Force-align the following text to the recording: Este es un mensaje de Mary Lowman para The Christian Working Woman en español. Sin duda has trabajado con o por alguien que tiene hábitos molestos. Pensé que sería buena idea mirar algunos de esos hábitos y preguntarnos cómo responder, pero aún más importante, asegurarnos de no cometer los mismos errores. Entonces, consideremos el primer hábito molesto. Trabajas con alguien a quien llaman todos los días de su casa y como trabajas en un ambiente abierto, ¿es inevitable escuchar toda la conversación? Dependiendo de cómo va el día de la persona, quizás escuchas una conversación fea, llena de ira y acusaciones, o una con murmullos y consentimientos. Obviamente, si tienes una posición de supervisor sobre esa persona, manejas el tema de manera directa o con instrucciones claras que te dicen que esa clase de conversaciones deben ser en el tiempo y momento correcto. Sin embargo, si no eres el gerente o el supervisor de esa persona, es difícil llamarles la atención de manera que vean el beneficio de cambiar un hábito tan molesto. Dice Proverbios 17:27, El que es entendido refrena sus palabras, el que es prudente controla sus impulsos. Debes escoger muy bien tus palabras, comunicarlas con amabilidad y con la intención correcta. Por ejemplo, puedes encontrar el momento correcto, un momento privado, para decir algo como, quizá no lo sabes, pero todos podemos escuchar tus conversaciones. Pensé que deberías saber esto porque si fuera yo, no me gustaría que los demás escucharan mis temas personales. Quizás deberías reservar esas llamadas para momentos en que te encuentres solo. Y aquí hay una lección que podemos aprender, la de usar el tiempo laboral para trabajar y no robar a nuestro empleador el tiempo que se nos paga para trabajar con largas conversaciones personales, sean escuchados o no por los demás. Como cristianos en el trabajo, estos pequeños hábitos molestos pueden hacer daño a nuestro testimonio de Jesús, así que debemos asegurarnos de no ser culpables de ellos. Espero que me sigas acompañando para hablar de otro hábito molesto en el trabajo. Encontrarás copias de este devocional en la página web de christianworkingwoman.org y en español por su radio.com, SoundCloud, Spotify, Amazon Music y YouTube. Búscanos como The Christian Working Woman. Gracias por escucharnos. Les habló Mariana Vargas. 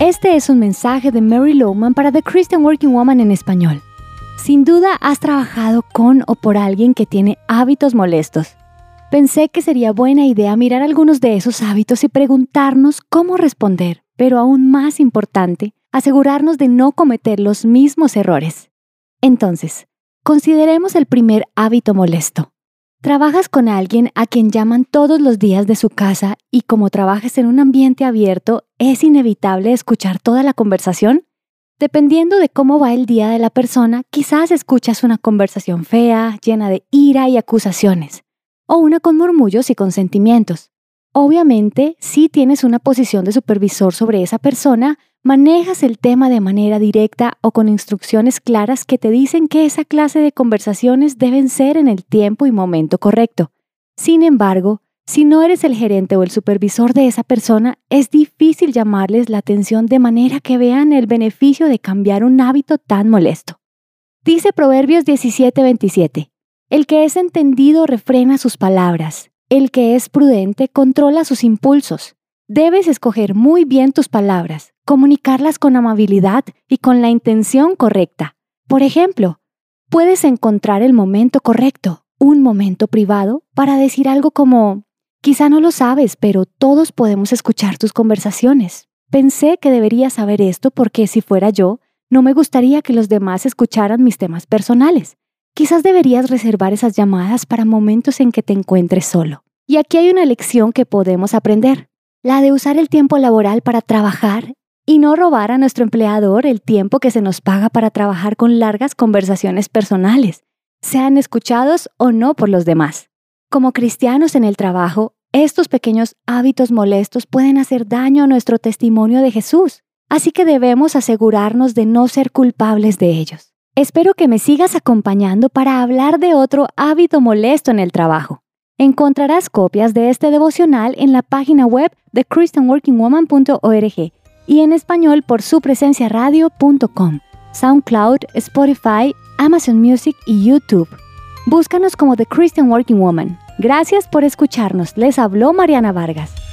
Este 0.00 0.34
es 0.34 0.50
un 0.50 0.58
mensaje 0.58 1.12
de 1.12 1.20
Mary 1.20 1.54
Lowman 1.54 1.94
para 1.94 2.10
The 2.10 2.20
Christian 2.20 2.64
Working 2.64 2.92
Woman 2.92 3.20
en 3.20 3.30
español. 3.30 3.80
Sin 4.36 4.64
duda 4.64 4.96
has 5.00 5.20
trabajado 5.20 5.84
con 5.92 6.24
o 6.26 6.34
por 6.34 6.56
alguien 6.56 6.94
que 6.94 7.06
tiene 7.06 7.38
hábitos 7.46 7.94
molestos. 7.94 8.56
Pensé 9.12 9.48
que 9.50 9.62
sería 9.62 9.92
buena 9.92 10.26
idea 10.26 10.56
mirar 10.56 10.82
algunos 10.82 11.20
de 11.20 11.36
esos 11.36 11.62
hábitos 11.62 12.02
y 12.02 12.08
preguntarnos 12.08 13.02
cómo 13.08 13.36
responder, 13.36 14.02
pero 14.16 14.38
aún 14.38 14.68
más 14.68 14.98
importante, 14.98 15.74
asegurarnos 15.92 16.58
de 16.58 16.66
no 16.66 16.90
cometer 16.90 17.38
los 17.38 17.64
mismos 17.64 18.16
errores. 18.16 18.70
Entonces, 19.20 19.86
consideremos 20.24 20.96
el 20.96 21.06
primer 21.06 21.44
hábito 21.54 21.94
molesto. 21.94 22.53
Trabajas 23.04 23.50
con 23.50 23.68
alguien 23.68 24.10
a 24.14 24.26
quien 24.26 24.48
llaman 24.48 24.86
todos 24.86 25.20
los 25.20 25.38
días 25.38 25.66
de 25.66 25.76
su 25.76 25.90
casa 25.90 26.38
y 26.50 26.62
como 26.62 26.88
trabajas 26.88 27.36
en 27.36 27.44
un 27.44 27.60
ambiente 27.60 28.06
abierto, 28.06 28.64
¿es 28.78 29.04
inevitable 29.04 29.74
escuchar 29.74 30.18
toda 30.18 30.42
la 30.42 30.54
conversación? 30.54 31.26
Dependiendo 31.78 32.38
de 32.38 32.48
cómo 32.48 32.78
va 32.78 32.94
el 32.94 33.04
día 33.04 33.28
de 33.28 33.38
la 33.38 33.50
persona, 33.50 34.04
quizás 34.08 34.50
escuchas 34.50 35.04
una 35.04 35.18
conversación 35.18 35.84
fea, 35.84 36.38
llena 36.42 36.70
de 36.70 36.86
ira 36.90 37.28
y 37.28 37.36
acusaciones, 37.36 38.24
o 38.66 38.78
una 38.78 39.00
con 39.00 39.18
murmullos 39.18 39.68
y 39.68 39.74
consentimientos. 39.74 40.70
Obviamente, 41.12 41.96
si 42.00 42.30
tienes 42.30 42.64
una 42.64 42.78
posición 42.78 43.26
de 43.26 43.32
supervisor 43.32 43.92
sobre 43.92 44.22
esa 44.22 44.38
persona, 44.38 44.98
manejas 45.24 45.82
el 45.82 45.98
tema 45.98 46.28
de 46.28 46.40
manera 46.40 46.78
directa 46.78 47.38
o 47.40 47.50
con 47.50 47.70
instrucciones 47.70 48.40
claras 48.40 48.84
que 48.84 48.98
te 48.98 49.10
dicen 49.10 49.48
que 49.48 49.64
esa 49.64 49.86
clase 49.86 50.18
de 50.18 50.32
conversaciones 50.32 51.16
deben 51.16 51.48
ser 51.48 51.78
en 51.78 51.88
el 51.88 52.04
tiempo 52.04 52.44
y 52.44 52.52
momento 52.52 52.98
correcto. 52.98 53.50
Sin 53.96 54.22
embargo, 54.22 54.82
si 55.06 55.24
no 55.24 55.42
eres 55.42 55.64
el 55.64 55.74
gerente 55.74 56.16
o 56.16 56.22
el 56.22 56.30
supervisor 56.30 56.92
de 56.92 57.06
esa 57.06 57.24
persona, 57.24 57.78
es 57.88 58.10
difícil 58.10 58.72
llamarles 58.72 59.30
la 59.30 59.38
atención 59.38 59.86
de 59.86 59.98
manera 59.98 60.40
que 60.40 60.58
vean 60.58 60.92
el 60.92 61.06
beneficio 61.06 61.68
de 61.68 61.78
cambiar 61.78 62.22
un 62.22 62.40
hábito 62.42 62.76
tan 62.76 63.08
molesto. 63.08 63.60
Dice 64.24 64.52
Proverbios 64.52 65.06
17:27, 65.06 66.30
El 66.68 66.86
que 66.86 67.04
es 67.04 67.16
entendido 67.16 67.86
refrena 67.86 68.36
sus 68.36 68.58
palabras, 68.58 69.30
el 69.48 69.70
que 69.70 69.94
es 69.94 70.10
prudente 70.10 70.68
controla 70.68 71.24
sus 71.24 71.44
impulsos. 71.44 72.14
Debes 72.46 72.88
escoger 72.88 73.34
muy 73.34 73.64
bien 73.64 73.92
tus 73.92 74.08
palabras, 74.10 74.73
comunicarlas 74.84 75.58
con 75.58 75.76
amabilidad 75.76 76.44
y 76.68 76.78
con 76.78 77.00
la 77.00 77.08
intención 77.08 77.74
correcta. 77.74 78.36
Por 78.68 78.82
ejemplo, 78.82 79.40
puedes 79.90 80.24
encontrar 80.24 80.82
el 80.82 80.92
momento 80.92 81.40
correcto, 81.40 82.04
un 82.18 82.42
momento 82.42 82.86
privado, 82.86 83.44
para 83.54 83.76
decir 83.76 84.08
algo 84.08 84.30
como, 84.30 84.84
quizá 85.22 85.48
no 85.48 85.60
lo 85.60 85.70
sabes, 85.70 86.16
pero 86.16 86.44
todos 86.44 86.92
podemos 86.92 87.32
escuchar 87.32 87.78
tus 87.78 87.92
conversaciones. 87.92 88.88
Pensé 89.10 89.58
que 89.58 89.70
deberías 89.70 90.14
saber 90.14 90.42
esto 90.42 90.70
porque 90.70 91.06
si 91.06 91.20
fuera 91.20 91.50
yo, 91.50 91.80
no 92.10 92.22
me 92.22 92.32
gustaría 92.32 92.82
que 92.82 92.92
los 92.92 93.08
demás 93.08 93.46
escucharan 93.46 94.04
mis 94.04 94.18
temas 94.18 94.46
personales. 94.46 95.16
Quizás 95.54 95.82
deberías 95.82 96.30
reservar 96.30 96.72
esas 96.72 96.94
llamadas 96.96 97.46
para 97.46 97.64
momentos 97.64 98.20
en 98.20 98.32
que 98.32 98.42
te 98.42 98.52
encuentres 98.52 99.06
solo. 99.06 99.44
Y 99.66 99.76
aquí 99.76 99.96
hay 99.96 100.10
una 100.10 100.24
lección 100.24 100.72
que 100.72 100.84
podemos 100.84 101.32
aprender, 101.32 101.88
la 102.22 102.40
de 102.40 102.52
usar 102.52 102.76
el 102.76 102.88
tiempo 102.88 103.18
laboral 103.18 103.62
para 103.62 103.80
trabajar 103.80 104.54
y 104.86 104.98
no 104.98 105.16
robar 105.16 105.50
a 105.50 105.58
nuestro 105.58 105.84
empleador 105.84 106.46
el 106.46 106.60
tiempo 106.60 107.00
que 107.00 107.10
se 107.10 107.22
nos 107.22 107.40
paga 107.40 107.70
para 107.70 107.90
trabajar 107.90 108.36
con 108.36 108.58
largas 108.58 108.94
conversaciones 108.94 109.68
personales, 109.68 110.44
sean 110.82 111.16
escuchados 111.16 111.88
o 111.96 112.12
no 112.12 112.34
por 112.34 112.48
los 112.48 112.64
demás. 112.64 113.08
Como 113.50 113.72
cristianos 113.72 114.34
en 114.34 114.44
el 114.44 114.56
trabajo, 114.56 115.14
estos 115.32 115.68
pequeños 115.68 116.16
hábitos 116.26 116.70
molestos 116.70 117.26
pueden 117.26 117.58
hacer 117.58 117.88
daño 117.88 118.24
a 118.24 118.26
nuestro 118.26 118.58
testimonio 118.58 119.20
de 119.20 119.30
Jesús, 119.30 119.82
así 120.08 120.30
que 120.30 120.44
debemos 120.44 120.96
asegurarnos 120.96 121.74
de 121.74 121.86
no 121.86 122.06
ser 122.08 122.30
culpables 122.30 122.98
de 122.98 123.10
ellos. 123.10 123.54
Espero 123.74 124.14
que 124.14 124.28
me 124.28 124.38
sigas 124.38 124.76
acompañando 124.76 125.48
para 125.48 125.82
hablar 125.82 126.20
de 126.20 126.34
otro 126.34 126.68
hábito 126.76 127.20
molesto 127.20 127.70
en 127.70 127.80
el 127.80 127.90
trabajo. 127.90 128.42
Encontrarás 128.78 129.50
copias 129.50 129.94
de 129.94 130.10
este 130.10 130.30
devocional 130.30 130.94
en 130.98 131.12
la 131.12 131.22
página 131.22 131.64
web 131.66 131.90
de 132.12 132.24
christianworkingwoman.org 132.24 134.12
y 134.46 134.60
en 134.60 134.72
español 134.72 135.22
por 135.22 135.42
su 135.42 135.60
radio.com, 135.60 137.20
SoundCloud, 137.52 138.18
Spotify, 138.34 139.14
Amazon 139.38 139.80
Music 139.80 140.16
y 140.26 140.44
YouTube. 140.44 140.88
Búscanos 141.46 141.96
como 141.96 142.16
The 142.16 142.26
Christian 142.26 142.70
Working 142.70 142.98
Woman. 142.98 143.38
Gracias 143.58 144.08
por 144.08 144.24
escucharnos. 144.24 144.96
Les 144.96 145.18
habló 145.18 145.52
Mariana 145.52 145.92
Vargas. 145.92 146.43